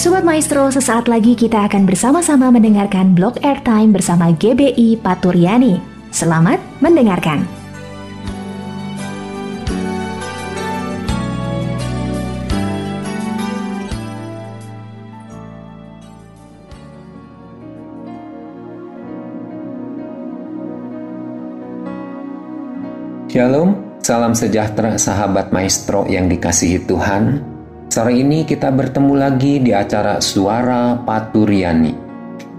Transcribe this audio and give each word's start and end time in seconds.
Sobat 0.00 0.24
Maestro, 0.24 0.64
sesaat 0.72 1.12
lagi 1.12 1.36
kita 1.36 1.68
akan 1.68 1.84
bersama-sama 1.84 2.48
mendengarkan 2.48 3.12
blog 3.12 3.36
airtime 3.44 3.92
bersama 3.92 4.32
GBI 4.32 4.96
Paturyani. 4.96 5.76
Selamat 6.08 6.56
mendengarkan. 6.80 7.44
Shalom, 23.28 24.00
salam 24.00 24.32
sejahtera 24.32 24.96
sahabat 24.96 25.52
maestro 25.52 26.08
yang 26.08 26.24
dikasihi 26.24 26.88
Tuhan. 26.88 27.49
Sore 27.90 28.14
ini 28.14 28.46
kita 28.46 28.70
bertemu 28.70 29.18
lagi 29.18 29.58
di 29.58 29.74
acara 29.74 30.22
Suara 30.22 30.94
Paturiani. 30.94 31.90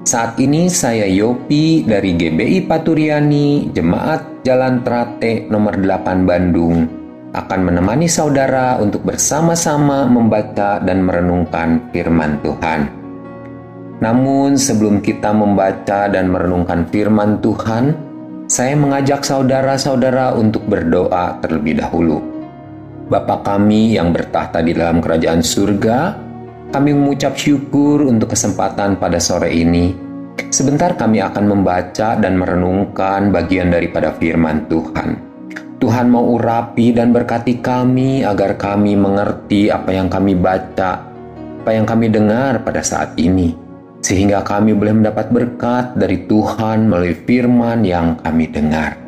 Saat 0.03 0.35
ini 0.43 0.67
saya 0.67 1.07
Yopi 1.07 1.87
dari 1.87 2.19
GBI 2.19 2.67
Paturiani, 2.67 3.71
Jemaat 3.71 4.43
Jalan 4.43 4.83
Trate 4.83 5.47
nomor 5.47 5.79
8 5.79 6.27
Bandung, 6.27 6.83
akan 7.31 7.59
menemani 7.63 8.11
saudara 8.11 8.75
untuk 8.83 9.07
bersama-sama 9.07 10.03
membaca 10.03 10.83
dan 10.83 10.99
merenungkan 11.07 11.79
firman 11.95 12.35
Tuhan. 12.43 12.91
Namun 14.03 14.59
sebelum 14.59 14.99
kita 14.99 15.31
membaca 15.31 16.11
dan 16.11 16.27
merenungkan 16.27 16.83
firman 16.91 17.39
Tuhan, 17.39 17.95
saya 18.51 18.75
mengajak 18.75 19.23
saudara-saudara 19.23 20.35
untuk 20.35 20.67
berdoa 20.67 21.39
terlebih 21.39 21.79
dahulu. 21.79 22.40
Bapa 23.11 23.43
kami 23.43 23.99
yang 23.99 24.15
bertahta 24.15 24.63
di 24.63 24.71
dalam 24.71 25.03
kerajaan 25.03 25.43
surga, 25.43 26.15
kami 26.71 26.95
mengucap 26.95 27.35
syukur 27.35 28.07
untuk 28.07 28.31
kesempatan 28.31 28.95
pada 28.95 29.19
sore 29.19 29.51
ini. 29.51 29.91
Sebentar 30.47 30.95
kami 30.95 31.19
akan 31.19 31.43
membaca 31.43 32.15
dan 32.15 32.39
merenungkan 32.39 33.35
bagian 33.35 33.67
daripada 33.67 34.15
firman 34.15 34.63
Tuhan. 34.71 35.19
Tuhan 35.83 36.07
mau 36.07 36.23
urapi 36.39 36.95
dan 36.95 37.11
berkati 37.11 37.59
kami 37.59 38.23
agar 38.23 38.55
kami 38.55 38.95
mengerti 38.95 39.67
apa 39.67 39.91
yang 39.91 40.07
kami 40.07 40.31
baca, 40.39 41.03
apa 41.67 41.71
yang 41.75 41.83
kami 41.83 42.07
dengar 42.07 42.63
pada 42.63 42.79
saat 42.79 43.19
ini, 43.19 43.51
sehingga 43.99 44.39
kami 44.39 44.71
boleh 44.71 45.03
mendapat 45.03 45.35
berkat 45.35 45.99
dari 45.99 46.23
Tuhan 46.31 46.87
melalui 46.87 47.19
firman 47.27 47.83
yang 47.83 48.15
kami 48.23 48.47
dengar. 48.47 49.00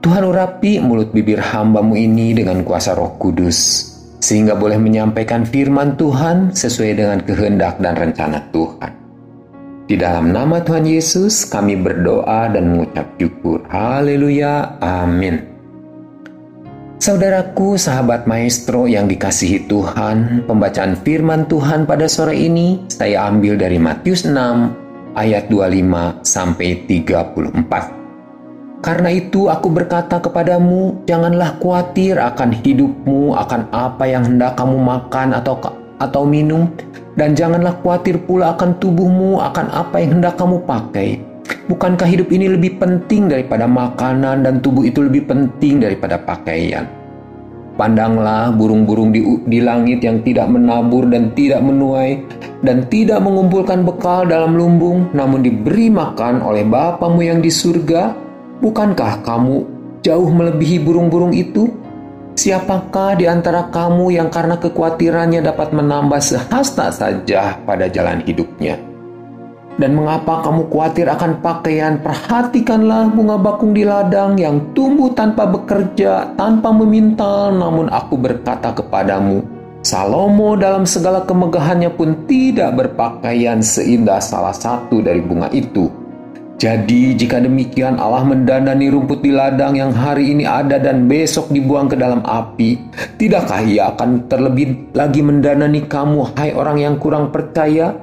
Tuhan 0.00 0.24
urapi 0.24 0.80
mulut 0.80 1.12
bibir 1.12 1.36
hambamu 1.36 1.92
ini 1.92 2.32
dengan 2.32 2.64
kuasa 2.64 2.96
roh 2.96 3.20
kudus, 3.20 3.84
sehingga 4.16 4.56
boleh 4.56 4.80
menyampaikan 4.80 5.44
firman 5.44 6.00
Tuhan 6.00 6.56
sesuai 6.56 6.92
dengan 6.96 7.20
kehendak 7.20 7.76
dan 7.84 7.92
rencana 8.00 8.40
Tuhan. 8.48 8.92
Di 9.84 10.00
dalam 10.00 10.32
nama 10.32 10.64
Tuhan 10.64 10.88
Yesus 10.88 11.44
kami 11.44 11.76
berdoa 11.76 12.48
dan 12.48 12.72
mengucap 12.72 13.12
syukur. 13.20 13.60
Haleluya. 13.68 14.80
Amin. 14.80 15.44
Saudaraku, 16.96 17.76
sahabat 17.76 18.24
maestro 18.24 18.88
yang 18.88 19.04
dikasihi 19.04 19.68
Tuhan, 19.68 20.48
pembacaan 20.48 20.96
firman 20.96 21.44
Tuhan 21.44 21.84
pada 21.84 22.08
sore 22.08 22.40
ini 22.40 22.88
saya 22.88 23.28
ambil 23.28 23.60
dari 23.60 23.76
Matius 23.76 24.24
6 24.24 25.12
ayat 25.12 25.52
25 25.52 26.24
sampai 26.24 26.88
34. 26.88 27.99
Karena 28.80 29.12
itu 29.12 29.52
aku 29.52 29.68
berkata 29.68 30.16
kepadamu, 30.24 31.04
janganlah 31.04 31.60
khawatir 31.60 32.16
akan 32.16 32.48
hidupmu, 32.64 33.36
akan 33.36 33.68
apa 33.76 34.08
yang 34.08 34.24
hendak 34.24 34.56
kamu 34.56 34.80
makan 34.80 35.36
atau 35.36 35.60
atau 36.00 36.24
minum, 36.24 36.64
dan 37.12 37.36
janganlah 37.36 37.76
khawatir 37.84 38.16
pula 38.24 38.56
akan 38.56 38.80
tubuhmu, 38.80 39.36
akan 39.36 39.68
apa 39.68 40.00
yang 40.00 40.16
hendak 40.16 40.40
kamu 40.40 40.64
pakai. 40.64 41.20
Bukankah 41.68 42.08
hidup 42.08 42.32
ini 42.32 42.48
lebih 42.50 42.80
penting 42.80 43.28
daripada 43.28 43.68
makanan 43.68 44.48
dan 44.48 44.64
tubuh 44.64 44.88
itu 44.88 45.04
lebih 45.04 45.28
penting 45.28 45.84
daripada 45.84 46.16
pakaian? 46.16 46.88
Pandanglah 47.76 48.52
burung-burung 48.56 49.12
di, 49.12 49.20
di 49.44 49.60
langit 49.60 50.00
yang 50.00 50.24
tidak 50.24 50.48
menabur 50.48 51.04
dan 51.08 51.32
tidak 51.36 51.60
menuai 51.60 52.20
dan 52.64 52.84
tidak 52.88 53.20
mengumpulkan 53.24 53.84
bekal 53.84 54.24
dalam 54.24 54.56
lumbung, 54.56 55.08
namun 55.12 55.44
diberi 55.44 55.92
makan 55.92 56.40
oleh 56.40 56.64
Bapamu 56.64 57.24
yang 57.24 57.44
di 57.44 57.52
surga. 57.52 58.29
Bukankah 58.60 59.24
kamu 59.24 59.64
jauh 60.04 60.28
melebihi 60.28 60.84
burung-burung 60.84 61.32
itu? 61.32 61.72
Siapakah 62.36 63.16
di 63.16 63.24
antara 63.24 63.72
kamu 63.72 64.16
yang 64.20 64.28
karena 64.28 64.60
kekhawatirannya 64.60 65.40
dapat 65.40 65.72
menambah 65.72 66.20
sehasta 66.20 66.92
saja 66.92 67.56
pada 67.64 67.88
jalan 67.88 68.20
hidupnya? 68.28 68.76
Dan 69.80 69.96
mengapa 69.96 70.44
kamu 70.44 70.68
khawatir 70.68 71.08
akan 71.08 71.40
pakaian? 71.40 72.04
Perhatikanlah 72.04 73.08
bunga 73.16 73.40
bakung 73.40 73.72
di 73.72 73.80
ladang 73.88 74.36
yang 74.36 74.76
tumbuh 74.76 75.08
tanpa 75.16 75.48
bekerja, 75.48 76.36
tanpa 76.36 76.68
meminta. 76.68 77.48
Namun 77.48 77.88
aku 77.88 78.20
berkata 78.20 78.76
kepadamu, 78.76 79.40
Salomo 79.80 80.52
dalam 80.60 80.84
segala 80.84 81.24
kemegahannya 81.24 81.96
pun 81.96 82.28
tidak 82.28 82.76
berpakaian 82.76 83.64
seindah 83.64 84.20
salah 84.20 84.52
satu 84.52 85.00
dari 85.00 85.24
bunga 85.24 85.48
itu. 85.48 85.88
Jadi 86.60 87.16
jika 87.16 87.40
demikian 87.40 87.96
Allah 87.96 88.20
mendandani 88.20 88.92
rumput 88.92 89.24
di 89.24 89.32
ladang 89.32 89.80
yang 89.80 89.96
hari 89.96 90.36
ini 90.36 90.44
ada 90.44 90.76
dan 90.76 91.08
besok 91.08 91.48
dibuang 91.48 91.88
ke 91.88 91.96
dalam 91.96 92.20
api, 92.20 92.76
tidakkah 93.16 93.64
ia 93.64 93.88
akan 93.96 94.28
terlebih 94.28 94.92
lagi 94.92 95.24
mendandani 95.24 95.88
kamu 95.88 96.36
hai 96.36 96.52
orang 96.52 96.76
yang 96.76 97.00
kurang 97.00 97.32
percaya? 97.32 97.96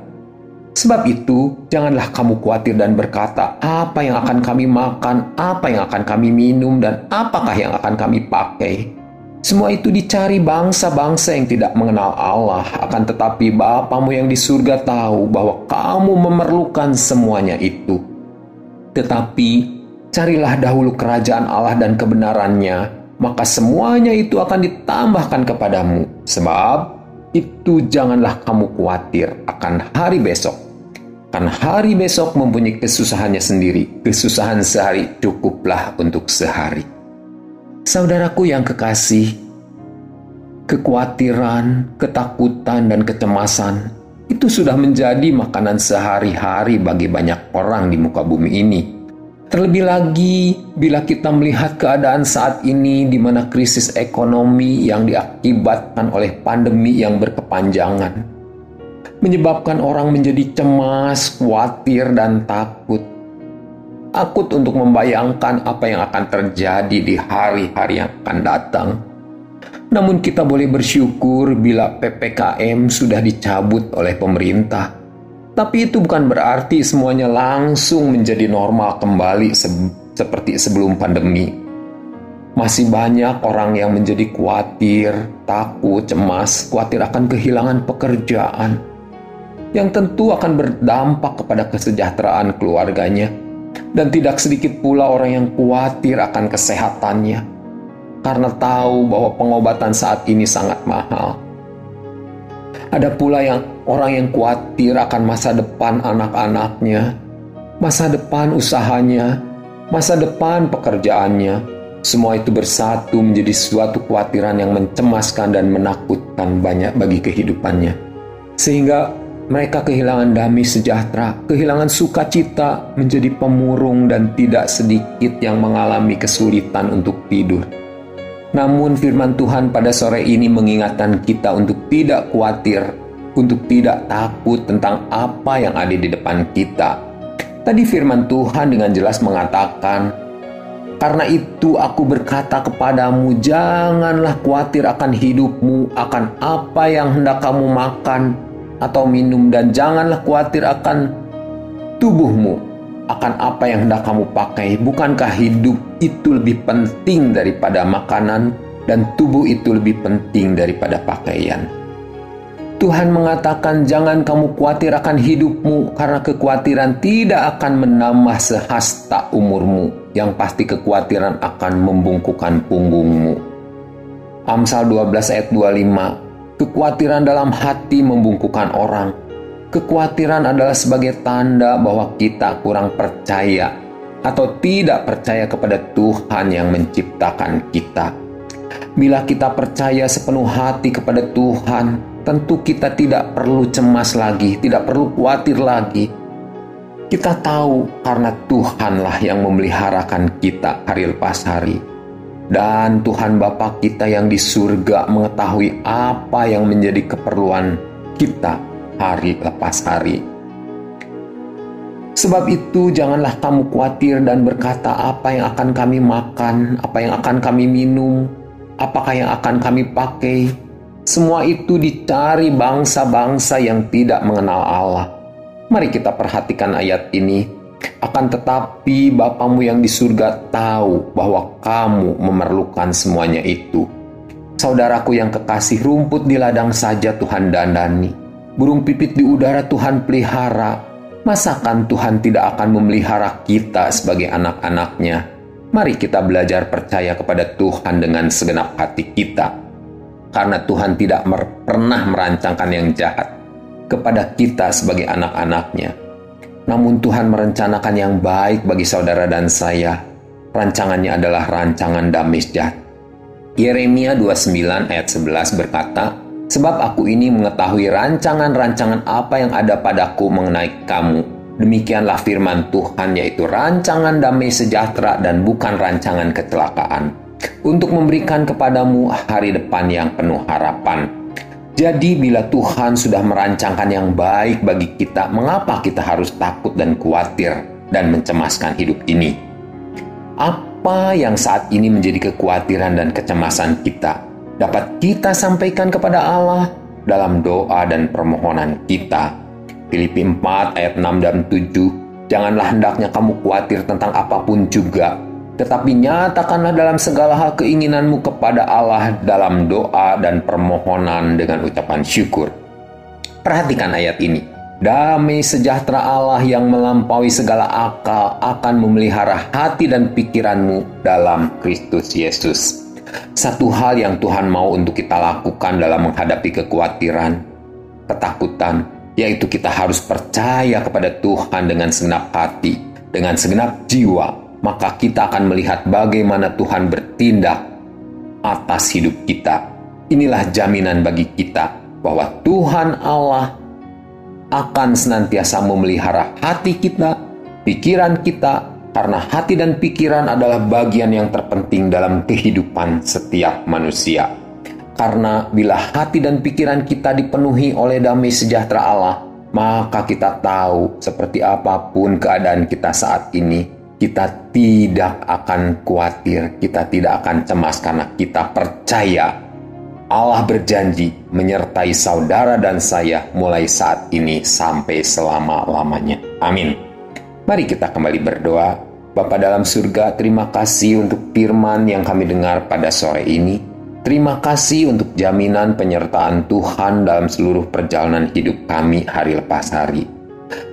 Sebab 0.73 1.05
itu, 1.05 1.69
janganlah 1.69 2.09
kamu 2.09 2.41
khawatir 2.41 2.73
dan 2.81 2.97
berkata, 2.97 3.61
apa 3.61 4.01
yang 4.01 4.25
akan 4.25 4.41
kami 4.41 4.65
makan, 4.65 5.37
apa 5.37 5.65
yang 5.69 5.85
akan 5.85 6.01
kami 6.01 6.33
minum, 6.33 6.81
dan 6.81 7.05
apakah 7.13 7.53
yang 7.53 7.77
akan 7.77 7.93
kami 7.93 8.25
pakai. 8.25 8.89
Semua 9.45 9.69
itu 9.69 9.93
dicari 9.93 10.41
bangsa-bangsa 10.41 11.37
yang 11.37 11.45
tidak 11.45 11.77
mengenal 11.77 12.09
Allah, 12.17 12.65
akan 12.89 13.05
tetapi 13.05 13.53
Bapamu 13.53 14.09
yang 14.17 14.25
di 14.25 14.37
surga 14.37 14.81
tahu 14.81 15.29
bahwa 15.29 15.61
kamu 15.69 16.13
memerlukan 16.25 16.97
semuanya 16.97 17.53
itu 17.61 18.16
tetapi 18.97 19.49
carilah 20.09 20.57
dahulu 20.57 20.97
kerajaan 20.97 21.45
Allah 21.45 21.77
dan 21.77 21.93
kebenarannya, 21.93 22.89
maka 23.21 23.45
semuanya 23.45 24.09
itu 24.09 24.41
akan 24.41 24.65
ditambahkan 24.65 25.45
kepadamu. 25.45 26.09
Sebab 26.25 26.97
itu 27.37 27.85
janganlah 27.85 28.41
kamu 28.41 28.73
khawatir 28.73 29.37
akan 29.45 29.85
hari 29.93 30.17
besok. 30.17 30.57
Karena 31.29 31.53
hari 31.53 31.93
besok 31.93 32.33
mempunyai 32.33 32.81
kesusahannya 32.81 33.37
sendiri. 33.37 34.01
Kesusahan 34.01 34.65
sehari 34.65 35.05
cukuplah 35.21 35.93
untuk 36.01 36.25
sehari. 36.31 36.81
Saudaraku 37.85 38.49
yang 38.49 38.65
kekasih, 38.65 39.37
kekhawatiran, 40.65 41.93
ketakutan, 42.01 42.89
dan 42.89 43.05
kecemasan 43.05 43.96
itu 44.37 44.61
sudah 44.61 44.77
menjadi 44.77 45.33
makanan 45.33 45.81
sehari-hari 45.81 46.77
bagi 46.77 47.09
banyak 47.09 47.49
orang 47.57 47.89
di 47.89 47.97
muka 47.97 48.21
bumi 48.21 48.51
ini. 48.53 48.81
Terlebih 49.49 49.83
lagi 49.89 50.53
bila 50.77 51.01
kita 51.01 51.33
melihat 51.33 51.81
keadaan 51.81 52.21
saat 52.21 52.61
ini 52.61 53.09
di 53.09 53.17
mana 53.17 53.49
krisis 53.49 53.97
ekonomi 53.97 54.85
yang 54.85 55.09
diakibatkan 55.09 56.13
oleh 56.13 56.37
pandemi 56.45 57.01
yang 57.01 57.17
berkepanjangan 57.17 58.37
menyebabkan 59.17 59.81
orang 59.81 60.13
menjadi 60.13 60.53
cemas, 60.53 61.41
khawatir 61.41 62.13
dan 62.13 62.45
takut. 62.45 63.01
Takut 64.13 64.47
untuk 64.53 64.77
membayangkan 64.77 65.65
apa 65.65 65.85
yang 65.89 66.01
akan 66.05 66.23
terjadi 66.29 66.97
di 67.01 67.15
hari-hari 67.17 68.01
yang 68.01 68.09
akan 68.21 68.37
datang. 68.45 68.87
Namun 69.87 70.19
kita 70.19 70.43
boleh 70.43 70.67
bersyukur 70.67 71.55
bila 71.55 71.95
PPKM 71.95 72.91
sudah 72.91 73.23
dicabut 73.23 73.87
oleh 73.95 74.19
pemerintah. 74.19 74.91
Tapi 75.57 75.89
itu 75.89 76.03
bukan 76.03 76.29
berarti 76.29 76.83
semuanya 76.85 77.25
langsung 77.25 78.13
menjadi 78.13 78.45
normal 78.45 79.01
kembali 79.01 79.49
se 79.57 79.71
seperti 80.13 80.59
sebelum 80.59 80.99
pandemi. 80.99 81.49
Masih 82.57 82.89
banyak 82.89 83.41
orang 83.45 83.77
yang 83.77 83.93
menjadi 83.93 84.33
khawatir, 84.33 85.13
takut, 85.45 86.05
cemas, 86.05 86.69
khawatir 86.69 87.01
akan 87.05 87.29
kehilangan 87.29 87.85
pekerjaan. 87.85 88.81
Yang 89.77 89.87
tentu 89.93 90.33
akan 90.33 90.57
berdampak 90.57 91.41
kepada 91.41 91.69
kesejahteraan 91.69 92.57
keluarganya. 92.57 93.29
Dan 93.93 94.09
tidak 94.09 94.41
sedikit 94.41 94.81
pula 94.81 95.05
orang 95.05 95.29
yang 95.37 95.47
khawatir 95.53 96.17
akan 96.17 96.49
kesehatannya 96.49 97.56
karena 98.27 98.51
tahu 98.59 99.07
bahwa 99.07 99.29
pengobatan 99.39 99.95
saat 99.95 100.27
ini 100.27 100.43
sangat 100.43 100.75
mahal. 100.83 101.39
Ada 102.91 103.15
pula 103.15 103.39
yang 103.39 103.63
orang 103.87 104.11
yang 104.19 104.27
khawatir 104.35 104.99
akan 104.99 105.23
masa 105.23 105.55
depan 105.55 106.03
anak-anaknya, 106.03 107.15
masa 107.79 108.11
depan 108.11 108.51
usahanya, 108.51 109.39
masa 109.87 110.19
depan 110.19 110.67
pekerjaannya. 110.67 111.79
Semua 112.03 112.35
itu 112.35 112.51
bersatu 112.51 113.23
menjadi 113.23 113.55
suatu 113.55 114.03
kekhawatiran 114.03 114.59
yang 114.59 114.75
mencemaskan 114.75 115.55
dan 115.55 115.71
menakutkan 115.71 116.59
banyak 116.59 116.91
bagi 116.99 117.23
kehidupannya. 117.23 117.95
Sehingga 118.59 119.15
Mereka 119.47 119.87
kehilangan 119.87 120.35
damai 120.35 120.67
sejahtera, 120.67 121.31
kehilangan 121.47 121.87
sukacita, 121.87 122.91
menjadi 122.99 123.31
pemurung 123.31 124.11
dan 124.11 124.35
tidak 124.35 124.67
sedikit 124.67 125.39
yang 125.39 125.63
mengalami 125.63 126.19
kesulitan 126.19 126.91
untuk 126.91 127.31
tidur. 127.31 127.86
Namun 128.55 128.95
firman 128.95 129.35
Tuhan 129.35 129.75
pada 129.75 129.91
sore 129.91 130.23
ini 130.23 130.47
mengingatkan 130.47 131.19
kita 131.19 131.51
untuk 131.51 131.75
tidak 131.91 132.31
khawatir, 132.31 132.95
untuk 133.35 133.59
tidak 133.67 134.07
takut 134.07 134.63
tentang 134.63 135.03
apa 135.11 135.59
yang 135.59 135.75
ada 135.75 135.91
di 135.91 136.07
depan 136.07 136.47
kita. 136.55 136.95
Tadi 137.67 137.83
firman 137.83 138.31
Tuhan 138.31 138.71
dengan 138.71 138.95
jelas 138.95 139.19
mengatakan, 139.19 140.15
karena 140.95 141.27
itu 141.27 141.75
aku 141.75 142.07
berkata 142.07 142.63
kepadamu, 142.63 143.35
janganlah 143.43 144.39
khawatir 144.39 144.87
akan 144.87 145.11
hidupmu, 145.11 145.91
akan 145.99 146.31
apa 146.39 146.83
yang 146.87 147.11
hendak 147.11 147.43
kamu 147.43 147.67
makan, 147.67 148.31
atau 148.79 149.03
minum 149.03 149.51
dan 149.51 149.75
janganlah 149.75 150.23
khawatir 150.23 150.63
akan 150.63 151.11
tubuhmu 151.97 152.76
akan 153.07 153.33
apa 153.39 153.63
yang 153.67 153.87
hendak 153.87 154.03
kamu 154.03 154.23
pakai? 154.35 154.75
Bukankah 154.79 155.31
hidup 155.35 155.79
itu 156.03 156.35
lebih 156.35 156.63
penting 156.67 157.31
daripada 157.31 157.87
makanan? 157.87 158.51
Dan 158.87 159.03
tubuh 159.19 159.43
itu 159.43 159.75
lebih 159.75 159.99
penting 159.99 160.55
daripada 160.55 160.95
pakaian? 161.03 161.67
Tuhan 162.77 163.09
mengatakan 163.09 163.83
jangan 163.89 164.21
kamu 164.21 164.53
khawatir 164.53 164.93
akan 164.93 165.17
hidupmu 165.17 165.97
karena 165.97 166.21
kekhawatiran 166.21 167.01
tidak 167.01 167.57
akan 167.57 167.83
menambah 167.83 168.37
sehasta 168.37 169.27
umurmu. 169.33 170.13
Yang 170.13 170.29
pasti 170.37 170.63
kekhawatiran 170.63 171.41
akan 171.41 171.73
membungkukan 171.83 172.63
punggungmu. 172.69 173.35
Amsal 174.47 174.87
12 174.87 175.33
ayat 175.35 175.47
25 175.51 176.27
Kekhawatiran 176.57 177.21
dalam 177.21 177.53
hati 177.53 178.01
membungkukan 178.01 178.73
orang. 178.73 179.13
Kekhawatiran 179.67 180.47
adalah 180.47 180.71
sebagai 180.71 181.19
tanda 181.27 181.75
bahwa 181.75 182.15
kita 182.15 182.63
kurang 182.63 182.95
percaya 182.95 183.75
atau 184.23 184.55
tidak 184.63 185.03
percaya 185.03 185.43
kepada 185.43 185.75
Tuhan 185.91 186.55
yang 186.55 186.71
menciptakan 186.71 187.67
kita. 187.75 188.15
Bila 188.95 189.27
kita 189.27 189.51
percaya 189.51 190.07
sepenuh 190.07 190.47
hati 190.47 190.95
kepada 190.95 191.19
Tuhan, 191.35 191.99
tentu 192.23 192.63
kita 192.63 192.95
tidak 192.95 193.35
perlu 193.35 193.67
cemas 193.67 194.15
lagi, 194.15 194.55
tidak 194.55 194.87
perlu 194.87 195.11
khawatir 195.11 195.59
lagi. 195.59 196.07
Kita 197.11 197.35
tahu 197.43 198.03
karena 198.07 198.31
Tuhanlah 198.47 199.19
yang 199.19 199.43
memeliharakan 199.43 200.39
kita 200.39 200.87
hari 200.87 201.11
lepas 201.11 201.43
hari 201.43 201.79
dan 202.47 203.03
Tuhan 203.03 203.35
Bapa 203.35 203.75
kita 203.83 204.07
yang 204.07 204.31
di 204.31 204.39
surga 204.39 205.11
mengetahui 205.11 205.83
apa 205.83 206.47
yang 206.47 206.67
menjadi 206.67 207.15
keperluan 207.15 207.75
kita 208.15 208.76
hari 208.97 209.37
lepas 209.37 209.81
hari. 209.85 210.19
Sebab 212.17 212.49
itu 212.49 212.89
janganlah 212.89 213.37
kamu 213.37 213.69
khawatir 213.69 214.25
dan 214.25 214.41
berkata 214.41 214.89
apa 214.89 215.37
yang 215.37 215.53
akan 215.53 215.69
kami 215.69 216.01
makan, 216.01 216.81
apa 216.81 216.97
yang 216.97 217.13
akan 217.21 217.37
kami 217.37 217.69
minum, 217.69 218.25
apakah 218.81 219.13
yang 219.13 219.29
akan 219.37 219.61
kami 219.61 219.85
pakai. 219.93 220.49
Semua 221.05 221.45
itu 221.45 221.77
dicari 221.77 222.49
bangsa-bangsa 222.51 223.61
yang 223.61 223.85
tidak 223.93 224.25
mengenal 224.25 224.59
Allah. 224.65 225.07
Mari 225.69 225.93
kita 225.93 226.11
perhatikan 226.11 226.73
ayat 226.75 227.13
ini 227.13 227.47
akan 228.01 228.25
tetapi 228.33 229.13
Bapamu 229.13 229.61
yang 229.61 229.79
di 229.79 229.89
surga 229.89 230.49
tahu 230.49 231.13
bahwa 231.13 231.53
kamu 231.61 232.17
memerlukan 232.17 232.89
semuanya 232.93 233.41
itu. 233.45 233.85
Saudaraku 234.57 235.13
yang 235.13 235.29
kekasih, 235.29 235.85
rumput 235.85 236.25
di 236.25 236.33
ladang 236.33 236.73
saja 236.73 237.13
Tuhan 237.13 237.53
dandani. 237.53 238.26
Burung 238.57 238.81
pipit 238.81 239.13
di 239.13 239.21
udara 239.21 239.63
Tuhan 239.69 240.03
pelihara. 240.09 240.81
Masakan 241.23 241.85
Tuhan 241.85 242.19
tidak 242.23 242.57
akan 242.57 242.81
memelihara 242.81 243.45
kita 243.45 243.93
sebagai 243.93 244.33
anak-anaknya? 244.33 245.29
Mari 245.69 245.93
kita 245.99 246.25
belajar 246.25 246.65
percaya 246.71 247.13
kepada 247.13 247.53
Tuhan 247.53 248.01
dengan 248.01 248.27
segenap 248.33 248.73
hati 248.79 249.13
kita. 249.13 249.53
Karena 250.33 250.57
Tuhan 250.65 250.97
tidak 250.97 251.21
pernah 251.63 252.01
merancangkan 252.09 252.69
yang 252.73 252.89
jahat 252.97 253.29
kepada 253.85 254.33
kita 254.33 254.73
sebagai 254.73 255.05
anak-anaknya 255.05 256.07
namun 256.67 256.99
Tuhan 256.99 257.31
merencanakan 257.31 257.95
yang 257.95 258.13
baik 258.19 258.67
bagi 258.67 258.83
saudara 258.83 259.23
dan 259.25 259.47
saya. 259.47 260.03
Rancangannya 260.51 261.15
adalah 261.15 261.47
rancangan 261.47 262.11
damai 262.11 262.43
sejahtera. 262.43 262.85
Yeremia 263.57 264.13
29 264.13 264.91
ayat 264.91 265.07
11 265.09 265.57
berkata, 265.57 266.13
Sebab 266.47 266.79
aku 266.79 267.11
ini 267.11 267.27
mengetahui 267.27 267.91
rancangan-rancangan 267.91 269.03
apa 269.03 269.35
yang 269.35 269.51
ada 269.51 269.75
padaku 269.83 270.31
mengenai 270.31 270.87
kamu. 270.87 271.19
Demikianlah 271.59 272.23
firman 272.23 272.71
Tuhan 272.71 273.19
yaitu 273.19 273.43
rancangan 273.43 274.23
damai 274.23 274.47
sejahtera 274.47 275.19
dan 275.19 275.43
bukan 275.43 275.75
rancangan 275.75 276.31
kecelakaan. 276.31 277.11
Untuk 277.67 277.91
memberikan 277.91 278.47
kepadamu 278.47 279.11
hari 279.11 279.51
depan 279.51 279.91
yang 279.91 280.09
penuh 280.15 280.39
harapan. 280.47 281.11
Jadi 281.75 282.15
bila 282.15 282.47
Tuhan 282.47 282.95
sudah 282.95 283.21
merancangkan 283.21 283.89
yang 283.91 284.15
baik 284.15 284.63
bagi 284.63 284.95
kita, 284.95 285.27
mengapa 285.29 285.83
kita 285.83 285.99
harus 285.99 286.31
takut 286.39 286.73
dan 286.79 286.95
khawatir 286.95 287.59
dan 287.91 288.09
mencemaskan 288.09 288.71
hidup 288.79 288.97
ini? 289.05 289.35
Apa 290.39 291.11
yang 291.11 291.35
saat 291.35 291.67
ini 291.75 291.91
menjadi 291.91 292.31
kekhawatiran 292.31 292.97
dan 292.97 293.09
kecemasan 293.11 293.83
kita 293.85 294.26
dapat 294.57 294.97
kita 295.01 295.31
sampaikan 295.33 295.93
kepada 295.93 296.17
Allah 296.17 296.73
dalam 297.05 297.45
doa 297.45 297.85
dan 297.85 298.09
permohonan 298.09 298.81
kita. 298.89 299.33
Filipi 299.87 300.19
4 300.25 300.75
ayat 300.75 300.93
6 300.99 301.23
dan 301.23 301.47
7 301.47 302.07
Janganlah 302.27 302.75
hendaknya 302.75 303.07
kamu 303.07 303.39
khawatir 303.39 303.87
tentang 303.87 304.11
apa 304.11 304.43
pun 304.43 304.67
juga, 304.67 305.15
tetapi 305.55 305.95
nyatakanlah 305.95 306.75
dalam 306.75 306.99
segala 306.99 307.39
hal 307.39 307.55
keinginanmu 307.55 308.19
kepada 308.19 308.67
Allah 308.67 309.15
dalam 309.23 309.71
doa 309.71 310.19
dan 310.19 310.43
permohonan 310.43 311.39
dengan 311.39 311.63
ucapan 311.63 312.03
syukur. 312.03 312.51
Perhatikan 313.47 313.95
ayat 313.95 314.19
ini. 314.19 314.43
Damai 314.77 315.41
sejahtera 315.41 316.03
Allah 316.03 316.43
yang 316.43 316.69
melampaui 316.69 317.31
segala 317.31 317.65
akal 317.65 318.37
akan 318.43 318.75
memelihara 318.77 319.49
hati 319.49 319.89
dan 319.89 320.11
pikiranmu 320.13 321.01
dalam 321.01 321.49
Kristus 321.63 322.13
Yesus. 322.13 322.86
Satu 323.37 323.69
hal 323.69 324.01
yang 324.01 324.17
Tuhan 324.17 324.49
mau 324.49 324.73
untuk 324.73 324.97
kita 324.97 325.17
lakukan 325.17 325.77
dalam 325.77 326.09
menghadapi 326.09 326.49
kekhawatiran, 326.63 327.37
ketakutan, 328.09 328.87
yaitu 329.17 329.49
kita 329.49 329.69
harus 329.69 329.97
percaya 330.01 330.81
kepada 330.81 331.09
Tuhan 331.21 331.69
dengan 331.69 331.89
segenap 331.89 332.29
hati, 332.33 332.77
dengan 333.09 333.33
segenap 333.33 333.89
jiwa, 333.89 334.61
maka 334.61 334.93
kita 334.97 335.29
akan 335.29 335.49
melihat 335.49 335.85
bagaimana 335.89 336.53
Tuhan 336.53 336.89
bertindak 336.89 337.65
atas 338.45 338.93
hidup 338.93 339.13
kita. 339.25 339.65
Inilah 340.07 340.49
jaminan 340.53 341.03
bagi 341.03 341.27
kita 341.35 341.75
bahwa 341.99 342.31
Tuhan 342.45 342.95
Allah 343.03 343.57
akan 344.47 344.95
senantiasa 344.95 345.59
memelihara 345.65 346.31
hati 346.39 346.79
kita, 346.79 347.19
pikiran 347.67 348.23
kita, 348.23 348.76
karena 348.91 349.19
hati 349.29 349.53
dan 349.53 349.77
pikiran 349.77 350.31
adalah 350.31 350.57
bagian 350.63 351.13
yang 351.13 351.29
terpenting 351.29 351.91
dalam 351.91 352.25
kehidupan 352.25 353.03
setiap 353.05 353.67
manusia. 353.69 354.31
Karena 354.97 355.45
bila 355.53 355.77
hati 355.77 356.17
dan 356.17 356.41
pikiran 356.41 356.81
kita 356.81 357.13
dipenuhi 357.13 357.77
oleh 357.77 358.01
damai 358.01 358.33
sejahtera 358.33 358.81
Allah, 358.89 359.21
maka 359.53 360.01
kita 360.03 360.41
tahu 360.41 360.97
seperti 360.97 361.45
apa 361.45 361.93
pun 361.93 362.17
keadaan 362.17 362.65
kita 362.65 362.89
saat 362.89 363.29
ini, 363.37 363.61
kita 364.01 364.49
tidak 364.49 365.21
akan 365.29 365.85
khawatir, 365.85 366.57
kita 366.57 366.89
tidak 366.89 367.21
akan 367.21 367.45
cemas 367.45 367.77
karena 367.77 368.05
kita 368.17 368.49
percaya 368.49 369.47
Allah 370.07 370.41
berjanji 370.47 371.11
menyertai 371.35 371.91
saudara 371.91 372.55
dan 372.55 372.79
saya 372.79 373.27
mulai 373.35 373.67
saat 373.67 374.07
ini 374.15 374.39
sampai 374.39 375.03
selama-lamanya. 375.03 376.15
Amin. 376.39 376.86
Mari 377.47 377.63
kita 377.63 377.95
kembali 377.95 378.19
berdoa. 378.19 378.75
Bapa 379.15 379.39
dalam 379.39 379.63
surga, 379.63 380.19
terima 380.19 380.51
kasih 380.51 381.07
untuk 381.07 381.31
firman 381.31 381.87
yang 381.87 382.03
kami 382.03 382.27
dengar 382.27 382.67
pada 382.67 382.91
sore 382.91 383.23
ini. 383.23 383.55
Terima 384.03 384.43
kasih 384.43 384.91
untuk 384.91 385.15
jaminan 385.15 385.79
penyertaan 385.79 386.51
Tuhan 386.51 387.07
dalam 387.07 387.31
seluruh 387.31 387.71
perjalanan 387.71 388.27
hidup 388.35 388.67
kami 388.67 389.07
hari 389.07 389.39
lepas 389.39 389.71
hari. 389.71 390.03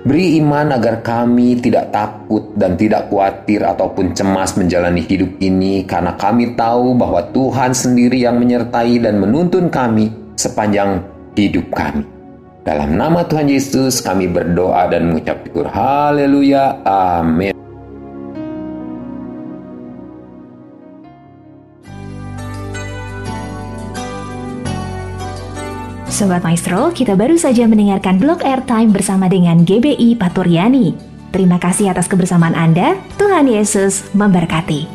Beri 0.03 0.35
iman 0.43 0.75
agar 0.75 0.99
kami 0.99 1.63
tidak 1.63 1.95
takut 1.95 2.51
dan 2.59 2.75
tidak 2.75 3.07
khawatir 3.07 3.63
ataupun 3.63 4.11
cemas 4.11 4.59
menjalani 4.59 4.99
hidup 4.99 5.31
ini 5.39 5.87
karena 5.87 6.19
kami 6.19 6.59
tahu 6.59 6.91
bahwa 6.99 7.23
Tuhan 7.31 7.71
sendiri 7.71 8.19
yang 8.19 8.35
menyertai 8.35 8.99
dan 8.99 9.23
menuntun 9.23 9.71
kami 9.71 10.11
sepanjang 10.35 10.99
hidup 11.39 11.71
kami. 11.71 12.14
Dalam 12.65 12.97
nama 12.97 13.21
Tuhan 13.21 13.45
Yesus 13.45 14.01
kami 14.01 14.25
berdoa 14.25 14.89
dan 14.89 15.13
mengucap 15.13 15.45
syukur. 15.45 15.69
Haleluya. 15.69 16.81
Amin. 16.81 17.53
Sobat 26.09 26.41
Maestro, 26.41 26.89
kita 26.89 27.13
baru 27.13 27.37
saja 27.37 27.69
mendengarkan 27.69 28.17
blog 28.17 28.41
airtime 28.41 28.89
bersama 28.89 29.29
dengan 29.29 29.61
GBI 29.61 30.17
Paturyani. 30.17 30.97
Terima 31.29 31.61
kasih 31.61 31.93
atas 31.93 32.09
kebersamaan 32.09 32.57
Anda. 32.57 32.97
Tuhan 33.21 33.45
Yesus 33.45 34.09
memberkati. 34.17 34.94